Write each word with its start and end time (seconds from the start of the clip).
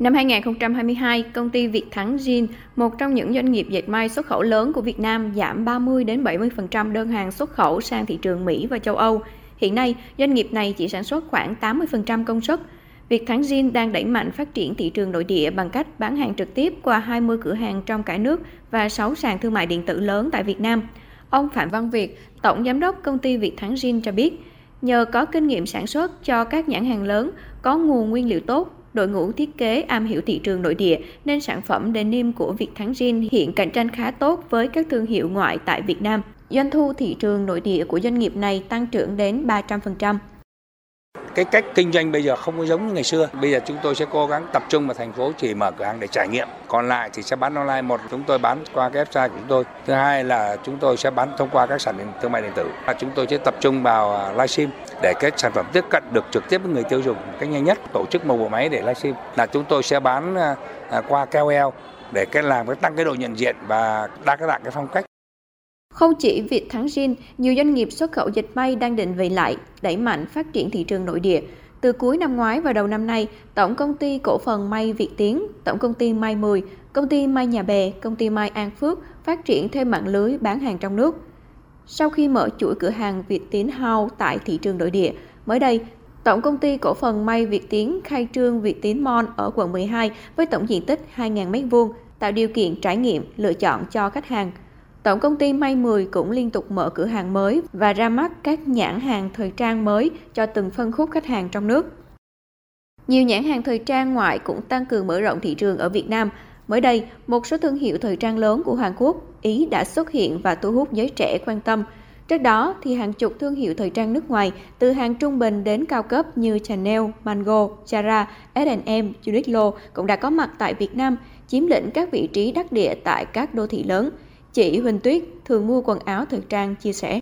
Năm 0.00 0.14
2022, 0.14 1.22
công 1.22 1.50
ty 1.50 1.66
Việt 1.66 1.84
Thắng 1.90 2.16
Jean, 2.16 2.46
một 2.76 2.98
trong 2.98 3.14
những 3.14 3.34
doanh 3.34 3.52
nghiệp 3.52 3.66
dệt 3.70 3.88
may 3.88 4.08
xuất 4.08 4.26
khẩu 4.26 4.42
lớn 4.42 4.72
của 4.72 4.80
Việt 4.80 5.00
Nam, 5.00 5.32
giảm 5.36 5.64
30 5.64 6.04
đến 6.04 6.24
70% 6.24 6.92
đơn 6.92 7.08
hàng 7.08 7.32
xuất 7.32 7.50
khẩu 7.50 7.80
sang 7.80 8.06
thị 8.06 8.18
trường 8.22 8.44
Mỹ 8.44 8.66
và 8.66 8.78
châu 8.78 8.96
Âu. 8.96 9.22
Hiện 9.56 9.74
nay, 9.74 9.94
doanh 10.18 10.34
nghiệp 10.34 10.48
này 10.52 10.74
chỉ 10.76 10.88
sản 10.88 11.04
xuất 11.04 11.24
khoảng 11.28 11.54
80% 11.60 12.24
công 12.24 12.40
suất. 12.40 12.60
Việt 13.08 13.26
Thắng 13.26 13.40
Jean 13.40 13.72
đang 13.72 13.92
đẩy 13.92 14.04
mạnh 14.04 14.30
phát 14.30 14.54
triển 14.54 14.74
thị 14.74 14.90
trường 14.90 15.12
nội 15.12 15.24
địa 15.24 15.50
bằng 15.50 15.70
cách 15.70 15.86
bán 15.98 16.16
hàng 16.16 16.34
trực 16.34 16.54
tiếp 16.54 16.74
qua 16.82 16.98
20 16.98 17.38
cửa 17.42 17.54
hàng 17.54 17.82
trong 17.86 18.02
cả 18.02 18.18
nước 18.18 18.40
và 18.70 18.88
6 18.88 19.14
sàn 19.14 19.38
thương 19.38 19.54
mại 19.54 19.66
điện 19.66 19.82
tử 19.86 20.00
lớn 20.00 20.28
tại 20.32 20.42
Việt 20.42 20.60
Nam. 20.60 20.82
Ông 21.30 21.48
Phạm 21.48 21.68
Văn 21.68 21.90
Việt, 21.90 22.18
Tổng 22.42 22.64
Giám 22.64 22.80
đốc 22.80 23.02
công 23.02 23.18
ty 23.18 23.36
Việt 23.36 23.56
Thắng 23.56 23.74
Jean 23.74 24.00
cho 24.00 24.12
biết, 24.12 24.40
nhờ 24.82 25.04
có 25.04 25.24
kinh 25.24 25.46
nghiệm 25.46 25.66
sản 25.66 25.86
xuất 25.86 26.24
cho 26.24 26.44
các 26.44 26.68
nhãn 26.68 26.84
hàng 26.84 27.02
lớn, 27.02 27.30
có 27.62 27.78
nguồn 27.78 28.10
nguyên 28.10 28.28
liệu 28.28 28.40
tốt, 28.40 28.79
đội 28.94 29.08
ngũ 29.08 29.32
thiết 29.32 29.58
kế 29.58 29.82
am 29.82 30.06
hiểu 30.06 30.20
thị 30.26 30.40
trường 30.44 30.62
nội 30.62 30.74
địa 30.74 30.98
nên 31.24 31.40
sản 31.40 31.62
phẩm 31.62 31.92
denim 31.94 32.32
của 32.32 32.52
Việt 32.52 32.70
Thắng 32.74 32.92
Jean 32.92 33.28
hiện 33.32 33.52
cạnh 33.52 33.70
tranh 33.70 33.88
khá 33.88 34.10
tốt 34.10 34.44
với 34.50 34.68
các 34.68 34.86
thương 34.90 35.06
hiệu 35.06 35.28
ngoại 35.28 35.58
tại 35.64 35.82
Việt 35.82 36.02
Nam. 36.02 36.22
Doanh 36.50 36.70
thu 36.70 36.92
thị 36.92 37.16
trường 37.18 37.46
nội 37.46 37.60
địa 37.60 37.84
của 37.84 38.00
doanh 38.00 38.18
nghiệp 38.18 38.36
này 38.36 38.62
tăng 38.68 38.86
trưởng 38.86 39.16
đến 39.16 39.46
300% 39.46 40.16
cái 41.34 41.44
cách 41.44 41.64
kinh 41.74 41.92
doanh 41.92 42.12
bây 42.12 42.24
giờ 42.24 42.36
không 42.36 42.58
có 42.58 42.64
giống 42.64 42.86
như 42.86 42.92
ngày 42.92 43.04
xưa. 43.04 43.28
Bây 43.32 43.50
giờ 43.50 43.60
chúng 43.66 43.76
tôi 43.82 43.94
sẽ 43.94 44.06
cố 44.10 44.26
gắng 44.26 44.46
tập 44.52 44.62
trung 44.68 44.86
vào 44.86 44.94
thành 44.94 45.12
phố 45.12 45.32
chỉ 45.36 45.54
mở 45.54 45.70
cửa 45.70 45.84
hàng 45.84 46.00
để 46.00 46.06
trải 46.06 46.28
nghiệm. 46.28 46.48
Còn 46.68 46.88
lại 46.88 47.10
thì 47.12 47.22
sẽ 47.22 47.36
bán 47.36 47.54
online. 47.54 47.82
Một, 47.82 48.00
chúng 48.10 48.22
tôi 48.22 48.38
bán 48.38 48.64
qua 48.74 48.88
cái 48.88 49.04
website 49.04 49.28
của 49.28 49.34
chúng 49.38 49.48
tôi. 49.48 49.64
Thứ 49.86 49.92
hai 49.92 50.24
là 50.24 50.56
chúng 50.64 50.78
tôi 50.78 50.96
sẽ 50.96 51.10
bán 51.10 51.32
thông 51.38 51.48
qua 51.52 51.66
các 51.66 51.80
sản 51.80 51.98
phẩm 51.98 52.12
thương 52.22 52.32
mại 52.32 52.42
điện 52.42 52.52
tử. 52.54 52.70
Chúng 52.98 53.10
tôi 53.14 53.26
sẽ 53.30 53.38
tập 53.38 53.54
trung 53.60 53.82
vào 53.82 54.16
à, 54.16 54.32
livestream 54.32 54.70
để 55.02 55.14
các 55.20 55.34
sản 55.36 55.52
phẩm 55.52 55.66
tiếp 55.72 55.84
cận 55.90 56.02
được 56.12 56.24
trực 56.30 56.48
tiếp 56.48 56.58
với 56.58 56.72
người 56.72 56.84
tiêu 56.84 57.00
dùng 57.00 57.16
cách 57.40 57.48
nhanh 57.48 57.64
nhất. 57.64 57.78
Tổ 57.92 58.04
chức 58.10 58.26
một 58.26 58.36
bộ 58.36 58.48
máy 58.48 58.68
để 58.68 58.80
livestream 58.80 59.14
là 59.36 59.46
chúng 59.46 59.64
tôi 59.64 59.82
sẽ 59.82 60.00
bán 60.00 60.34
à, 60.34 60.54
à, 60.90 61.00
qua 61.08 61.24
KOL 61.24 61.74
để 62.12 62.26
cái 62.32 62.42
làm 62.42 62.66
cái 62.66 62.76
tăng 62.76 62.96
cái 62.96 63.04
độ 63.04 63.14
nhận 63.14 63.38
diện 63.38 63.56
và 63.66 64.08
đa 64.24 64.36
cái 64.36 64.48
dạng 64.48 64.62
cái 64.62 64.70
phong 64.70 64.88
cách 64.88 65.04
không 66.00 66.14
chỉ 66.14 66.40
Việt 66.40 66.70
Thắng 66.70 66.86
Jean, 66.86 67.14
nhiều 67.38 67.54
doanh 67.56 67.74
nghiệp 67.74 67.92
xuất 67.92 68.12
khẩu 68.12 68.28
dịch 68.28 68.50
may 68.54 68.76
đang 68.76 68.96
định 68.96 69.14
vị 69.14 69.28
lại, 69.28 69.56
đẩy 69.82 69.96
mạnh 69.96 70.26
phát 70.26 70.52
triển 70.52 70.70
thị 70.70 70.84
trường 70.84 71.04
nội 71.04 71.20
địa. 71.20 71.40
Từ 71.80 71.92
cuối 71.92 72.16
năm 72.16 72.36
ngoái 72.36 72.60
và 72.60 72.72
đầu 72.72 72.86
năm 72.86 73.06
nay, 73.06 73.28
Tổng 73.54 73.74
công 73.74 73.94
ty 73.94 74.18
cổ 74.18 74.38
phần 74.38 74.70
may 74.70 74.92
Việt 74.92 75.10
Tiến, 75.16 75.46
Tổng 75.64 75.78
công 75.78 75.94
ty 75.94 76.12
May 76.12 76.36
10, 76.36 76.62
công 76.92 77.08
ty 77.08 77.26
May 77.26 77.46
Nhà 77.46 77.62
Bè, 77.62 77.90
công 77.90 78.16
ty 78.16 78.30
May 78.30 78.48
An 78.48 78.70
Phước 78.70 78.98
phát 79.24 79.44
triển 79.44 79.68
thêm 79.68 79.90
mạng 79.90 80.08
lưới 80.08 80.38
bán 80.38 80.60
hàng 80.60 80.78
trong 80.78 80.96
nước. 80.96 81.16
Sau 81.86 82.10
khi 82.10 82.28
mở 82.28 82.48
chuỗi 82.58 82.74
cửa 82.74 82.90
hàng 82.90 83.22
Việt 83.28 83.50
Tiến 83.50 83.70
House 83.70 84.14
tại 84.18 84.38
thị 84.44 84.56
trường 84.56 84.78
nội 84.78 84.90
địa, 84.90 85.12
mới 85.46 85.58
đây, 85.58 85.80
Tổng 86.24 86.40
công 86.40 86.58
ty 86.58 86.76
cổ 86.76 86.94
phần 86.94 87.26
may 87.26 87.46
Việt 87.46 87.70
Tiến 87.70 88.00
khai 88.04 88.28
trương 88.32 88.60
Việt 88.60 88.82
Tiến 88.82 89.04
Mall 89.04 89.28
ở 89.36 89.50
quận 89.54 89.72
12 89.72 90.10
với 90.36 90.46
tổng 90.46 90.68
diện 90.68 90.86
tích 90.86 91.00
2.000 91.16 91.50
m2, 91.50 91.92
tạo 92.18 92.32
điều 92.32 92.48
kiện 92.48 92.80
trải 92.80 92.96
nghiệm, 92.96 93.24
lựa 93.36 93.52
chọn 93.54 93.84
cho 93.90 94.10
khách 94.10 94.26
hàng– 94.26 94.50
Tổng 95.02 95.20
công 95.20 95.36
ty 95.36 95.52
May 95.52 95.76
10 95.76 96.06
cũng 96.06 96.30
liên 96.30 96.50
tục 96.50 96.70
mở 96.70 96.90
cửa 96.90 97.04
hàng 97.04 97.32
mới 97.32 97.62
và 97.72 97.92
ra 97.92 98.08
mắt 98.08 98.32
các 98.42 98.68
nhãn 98.68 99.00
hàng 99.00 99.30
thời 99.34 99.50
trang 99.56 99.84
mới 99.84 100.10
cho 100.34 100.46
từng 100.46 100.70
phân 100.70 100.92
khúc 100.92 101.10
khách 101.10 101.26
hàng 101.26 101.48
trong 101.48 101.66
nước. 101.66 101.86
Nhiều 103.08 103.22
nhãn 103.22 103.44
hàng 103.44 103.62
thời 103.62 103.78
trang 103.78 104.14
ngoại 104.14 104.38
cũng 104.38 104.62
tăng 104.62 104.86
cường 104.86 105.06
mở 105.06 105.20
rộng 105.20 105.40
thị 105.40 105.54
trường 105.54 105.78
ở 105.78 105.88
Việt 105.88 106.08
Nam. 106.08 106.30
Mới 106.68 106.80
đây, 106.80 107.04
một 107.26 107.46
số 107.46 107.58
thương 107.58 107.76
hiệu 107.76 107.98
thời 107.98 108.16
trang 108.16 108.38
lớn 108.38 108.62
của 108.64 108.74
Hàn 108.74 108.92
Quốc, 108.98 109.16
Ý 109.42 109.66
đã 109.66 109.84
xuất 109.84 110.10
hiện 110.10 110.40
và 110.42 110.54
thu 110.54 110.72
hút 110.72 110.92
giới 110.92 111.08
trẻ 111.16 111.38
quan 111.46 111.60
tâm. 111.60 111.84
Trước 112.28 112.38
đó, 112.38 112.74
thì 112.82 112.94
hàng 112.94 113.12
chục 113.12 113.32
thương 113.40 113.54
hiệu 113.54 113.74
thời 113.74 113.90
trang 113.90 114.12
nước 114.12 114.30
ngoài, 114.30 114.52
từ 114.78 114.92
hàng 114.92 115.14
trung 115.14 115.38
bình 115.38 115.64
đến 115.64 115.84
cao 115.84 116.02
cấp 116.02 116.38
như 116.38 116.58
Chanel, 116.58 117.02
Mango, 117.24 117.68
Zara, 117.86 118.24
S&M, 118.54 119.12
Uniqlo 119.24 119.72
cũng 119.92 120.06
đã 120.06 120.16
có 120.16 120.30
mặt 120.30 120.50
tại 120.58 120.74
Việt 120.74 120.96
Nam, 120.96 121.16
chiếm 121.46 121.66
lĩnh 121.66 121.90
các 121.90 122.12
vị 122.12 122.28
trí 122.32 122.52
đắc 122.52 122.72
địa 122.72 122.94
tại 123.04 123.24
các 123.24 123.54
đô 123.54 123.66
thị 123.66 123.82
lớn– 123.82 124.10
Chị 124.52 124.80
Huỳnh 124.80 125.00
Tuyết 125.00 125.22
thường 125.44 125.66
mua 125.66 125.80
quần 125.80 125.98
áo 126.04 126.24
thời 126.30 126.40
trang 126.48 126.74
chia 126.74 126.92
sẻ. 126.92 127.20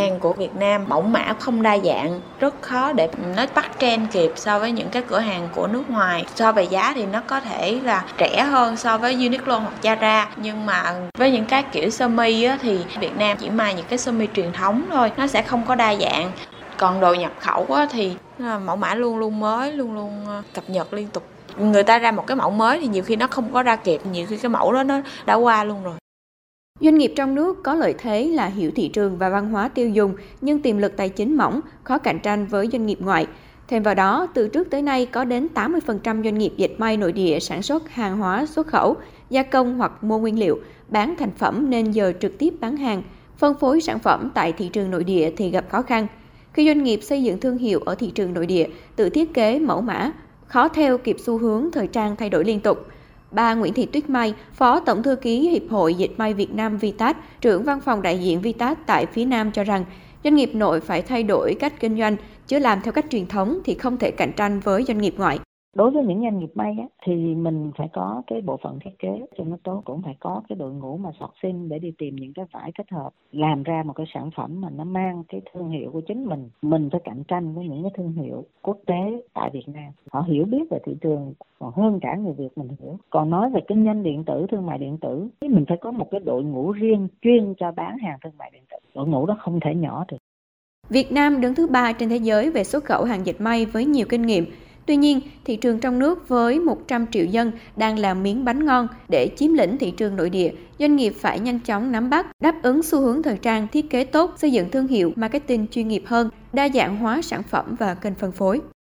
Hàng 0.00 0.20
của 0.20 0.32
Việt 0.32 0.54
Nam 0.54 0.84
mẫu 0.88 1.02
mã 1.02 1.34
không 1.40 1.62
đa 1.62 1.78
dạng, 1.78 2.20
rất 2.40 2.62
khó 2.62 2.92
để 2.92 3.08
nó 3.36 3.46
bắt 3.54 3.70
trend 3.78 4.12
kịp 4.12 4.32
so 4.36 4.58
với 4.58 4.72
những 4.72 4.88
cái 4.88 5.02
cửa 5.08 5.18
hàng 5.18 5.48
của 5.54 5.66
nước 5.66 5.90
ngoài. 5.90 6.24
So 6.34 6.52
về 6.52 6.62
giá 6.62 6.92
thì 6.94 7.06
nó 7.06 7.20
có 7.26 7.40
thể 7.40 7.80
là 7.84 8.04
rẻ 8.18 8.42
hơn 8.42 8.76
so 8.76 8.98
với 8.98 9.14
Uniqlo 9.14 9.58
hoặc 9.58 9.72
Zara, 9.82 10.26
nhưng 10.36 10.66
mà 10.66 11.00
với 11.18 11.30
những 11.30 11.44
cái 11.44 11.62
kiểu 11.72 11.90
sơ 11.90 12.08
mi 12.08 12.44
á, 12.44 12.58
thì 12.62 12.78
Việt 13.00 13.16
Nam 13.16 13.36
chỉ 13.40 13.50
may 13.50 13.74
những 13.74 13.86
cái 13.88 13.98
sơ 13.98 14.12
mi 14.12 14.26
truyền 14.34 14.52
thống 14.52 14.86
thôi, 14.90 15.12
nó 15.16 15.26
sẽ 15.26 15.42
không 15.42 15.62
có 15.66 15.74
đa 15.74 15.94
dạng. 15.96 16.32
Còn 16.76 17.00
đồ 17.00 17.14
nhập 17.14 17.32
khẩu 17.40 17.66
á, 17.68 17.86
thì 17.90 18.12
mẫu 18.38 18.76
mã 18.76 18.94
luôn 18.94 19.18
luôn 19.18 19.40
mới, 19.40 19.72
luôn 19.72 19.94
luôn 19.94 20.24
ờ, 20.26 20.42
cập 20.54 20.70
nhật 20.70 20.92
liên 20.92 21.08
tục. 21.08 21.24
Người 21.58 21.82
ta 21.82 21.98
ra 21.98 22.10
một 22.12 22.26
cái 22.26 22.36
mẫu 22.36 22.50
mới 22.50 22.80
thì 22.80 22.86
nhiều 22.86 23.02
khi 23.02 23.16
nó 23.16 23.26
không 23.26 23.52
có 23.52 23.62
ra 23.62 23.76
kịp, 23.76 24.00
nhiều 24.12 24.26
khi 24.28 24.36
cái 24.36 24.50
mẫu 24.50 24.72
đó 24.72 24.82
nó 24.82 25.00
đã 25.26 25.34
qua 25.34 25.64
luôn 25.64 25.84
rồi. 25.84 25.94
Doanh 26.80 26.98
nghiệp 26.98 27.12
trong 27.16 27.34
nước 27.34 27.62
có 27.62 27.74
lợi 27.74 27.94
thế 27.98 28.24
là 28.24 28.46
hiểu 28.46 28.70
thị 28.74 28.88
trường 28.88 29.18
và 29.18 29.28
văn 29.28 29.50
hóa 29.50 29.68
tiêu 29.68 29.88
dùng 29.88 30.14
nhưng 30.40 30.62
tiềm 30.62 30.78
lực 30.78 30.96
tài 30.96 31.08
chính 31.08 31.36
mỏng, 31.36 31.60
khó 31.84 31.98
cạnh 31.98 32.20
tranh 32.22 32.46
với 32.46 32.68
doanh 32.72 32.86
nghiệp 32.86 32.98
ngoại. 33.00 33.26
Thêm 33.68 33.82
vào 33.82 33.94
đó, 33.94 34.26
từ 34.34 34.48
trước 34.48 34.70
tới 34.70 34.82
nay 34.82 35.06
có 35.06 35.24
đến 35.24 35.48
80% 35.54 36.24
doanh 36.24 36.38
nghiệp 36.38 36.52
dệt 36.56 36.70
may 36.78 36.96
nội 36.96 37.12
địa 37.12 37.40
sản 37.40 37.62
xuất 37.62 37.90
hàng 37.90 38.18
hóa 38.18 38.46
xuất 38.46 38.66
khẩu, 38.66 38.96
gia 39.30 39.42
công 39.42 39.78
hoặc 39.78 40.04
mua 40.04 40.18
nguyên 40.18 40.38
liệu, 40.38 40.58
bán 40.88 41.14
thành 41.18 41.30
phẩm 41.38 41.70
nên 41.70 41.90
giờ 41.90 42.12
trực 42.20 42.38
tiếp 42.38 42.54
bán 42.60 42.76
hàng, 42.76 43.02
phân 43.38 43.54
phối 43.58 43.80
sản 43.80 43.98
phẩm 43.98 44.30
tại 44.34 44.52
thị 44.52 44.68
trường 44.68 44.90
nội 44.90 45.04
địa 45.04 45.32
thì 45.36 45.50
gặp 45.50 45.64
khó 45.68 45.82
khăn. 45.82 46.06
Khi 46.52 46.66
doanh 46.66 46.82
nghiệp 46.82 47.00
xây 47.02 47.22
dựng 47.22 47.40
thương 47.40 47.58
hiệu 47.58 47.80
ở 47.80 47.94
thị 47.94 48.10
trường 48.10 48.34
nội 48.34 48.46
địa, 48.46 48.66
tự 48.96 49.10
thiết 49.10 49.34
kế 49.34 49.58
mẫu 49.58 49.80
mã, 49.80 50.12
khó 50.46 50.68
theo 50.68 50.98
kịp 50.98 51.16
xu 51.24 51.38
hướng 51.38 51.70
thời 51.72 51.86
trang 51.86 52.16
thay 52.16 52.30
đổi 52.30 52.44
liên 52.44 52.60
tục– 52.60 52.86
Bà 53.30 53.54
Nguyễn 53.54 53.74
Thị 53.74 53.86
Tuyết 53.86 54.10
Mai, 54.10 54.34
Phó 54.52 54.80
Tổng 54.80 55.02
Thư 55.02 55.16
ký 55.16 55.48
Hiệp 55.48 55.70
hội 55.70 55.94
Dịch 55.94 56.12
may 56.16 56.34
Việt 56.34 56.54
Nam 56.54 56.78
Vitat, 56.78 57.16
trưởng 57.40 57.62
văn 57.62 57.80
phòng 57.80 58.02
đại 58.02 58.18
diện 58.18 58.40
Vitat 58.40 58.86
tại 58.86 59.06
phía 59.06 59.24
Nam 59.24 59.52
cho 59.52 59.64
rằng, 59.64 59.84
doanh 60.24 60.34
nghiệp 60.34 60.50
nội 60.54 60.80
phải 60.80 61.02
thay 61.02 61.22
đổi 61.22 61.54
cách 61.60 61.80
kinh 61.80 61.98
doanh, 61.98 62.16
chứ 62.46 62.58
làm 62.58 62.80
theo 62.82 62.92
cách 62.92 63.06
truyền 63.10 63.26
thống 63.26 63.58
thì 63.64 63.74
không 63.74 63.96
thể 63.96 64.10
cạnh 64.10 64.32
tranh 64.36 64.60
với 64.60 64.84
doanh 64.88 64.98
nghiệp 64.98 65.14
ngoại 65.16 65.38
đối 65.74 65.90
với 65.90 66.04
những 66.04 66.20
doanh 66.22 66.38
nghiệp 66.38 66.50
may 66.54 66.76
á, 66.78 66.86
thì 67.06 67.34
mình 67.34 67.70
phải 67.76 67.88
có 67.92 68.22
cái 68.26 68.40
bộ 68.40 68.56
phận 68.62 68.78
thiết 68.84 68.98
kế 68.98 69.26
cho 69.38 69.44
nó 69.44 69.56
tốt 69.62 69.82
cũng 69.84 70.02
phải 70.02 70.16
có 70.20 70.42
cái 70.48 70.56
đội 70.56 70.72
ngũ 70.72 70.96
mà 70.96 71.10
sọt 71.20 71.30
xin 71.42 71.68
để 71.68 71.78
đi 71.78 71.92
tìm 71.98 72.16
những 72.16 72.32
cái 72.32 72.44
vải 72.52 72.72
kết 72.78 72.90
hợp 72.90 73.10
làm 73.32 73.62
ra 73.62 73.82
một 73.86 73.92
cái 73.92 74.06
sản 74.14 74.30
phẩm 74.36 74.60
mà 74.60 74.68
nó 74.70 74.84
mang 74.84 75.24
cái 75.28 75.40
thương 75.52 75.70
hiệu 75.70 75.90
của 75.92 76.00
chính 76.00 76.24
mình. 76.24 76.48
Mình 76.62 76.88
phải 76.92 77.00
cạnh 77.04 77.22
tranh 77.28 77.54
với 77.54 77.68
những 77.68 77.82
cái 77.82 77.92
thương 77.96 78.12
hiệu 78.12 78.44
quốc 78.62 78.78
tế 78.86 79.22
tại 79.34 79.50
Việt 79.52 79.68
Nam. 79.68 79.92
Họ 80.10 80.20
hiểu 80.20 80.44
biết 80.44 80.62
về 80.70 80.78
thị 80.84 80.96
trường 81.00 81.32
còn 81.58 81.72
hơn 81.76 81.98
cả 82.02 82.16
người 82.16 82.32
Việt 82.32 82.48
mình 82.56 82.68
hiểu. 82.80 82.98
Còn 83.10 83.30
nói 83.30 83.50
về 83.50 83.60
kinh 83.68 83.84
doanh 83.84 84.02
điện 84.02 84.24
tử 84.24 84.46
thương 84.50 84.66
mại 84.66 84.78
điện 84.78 84.98
tử 85.00 85.28
thì 85.40 85.48
mình 85.48 85.64
phải 85.68 85.76
có 85.80 85.90
một 85.90 86.08
cái 86.10 86.20
đội 86.20 86.42
ngũ 86.42 86.72
riêng 86.72 87.08
chuyên 87.22 87.54
cho 87.58 87.72
bán 87.72 87.98
hàng 87.98 88.18
thương 88.24 88.32
mại 88.38 88.50
điện 88.52 88.62
tử. 88.70 88.76
Đội 88.94 89.06
ngũ 89.06 89.26
đó 89.26 89.36
không 89.40 89.60
thể 89.60 89.74
nhỏ 89.74 90.04
được. 90.08 90.16
Việt 90.88 91.12
Nam 91.12 91.40
đứng 91.40 91.54
thứ 91.54 91.66
ba 91.66 91.92
trên 91.92 92.08
thế 92.08 92.16
giới 92.16 92.50
về 92.50 92.64
xuất 92.64 92.84
khẩu 92.84 93.04
hàng 93.04 93.26
dệt 93.26 93.40
may 93.40 93.66
với 93.66 93.84
nhiều 93.84 94.06
kinh 94.08 94.22
nghiệm. 94.22 94.44
Tuy 94.90 94.96
nhiên, 94.96 95.20
thị 95.44 95.56
trường 95.56 95.78
trong 95.78 95.98
nước 95.98 96.28
với 96.28 96.58
100 96.60 97.06
triệu 97.12 97.24
dân 97.24 97.52
đang 97.76 97.98
là 97.98 98.14
miếng 98.14 98.44
bánh 98.44 98.66
ngon 98.66 98.88
để 99.08 99.30
chiếm 99.36 99.52
lĩnh 99.52 99.78
thị 99.78 99.90
trường 99.90 100.16
nội 100.16 100.30
địa. 100.30 100.52
Doanh 100.78 100.96
nghiệp 100.96 101.14
phải 101.20 101.40
nhanh 101.40 101.60
chóng 101.60 101.92
nắm 101.92 102.10
bắt, 102.10 102.26
đáp 102.42 102.54
ứng 102.62 102.82
xu 102.82 103.00
hướng 103.00 103.22
thời 103.22 103.36
trang, 103.36 103.68
thiết 103.68 103.90
kế 103.90 104.04
tốt, 104.04 104.34
xây 104.36 104.52
dựng 104.52 104.70
thương 104.70 104.86
hiệu, 104.86 105.12
marketing 105.16 105.66
chuyên 105.70 105.88
nghiệp 105.88 106.02
hơn, 106.06 106.30
đa 106.52 106.68
dạng 106.68 106.96
hóa 106.96 107.22
sản 107.22 107.42
phẩm 107.42 107.76
và 107.78 107.94
kênh 107.94 108.14
phân 108.14 108.32
phối. 108.32 108.60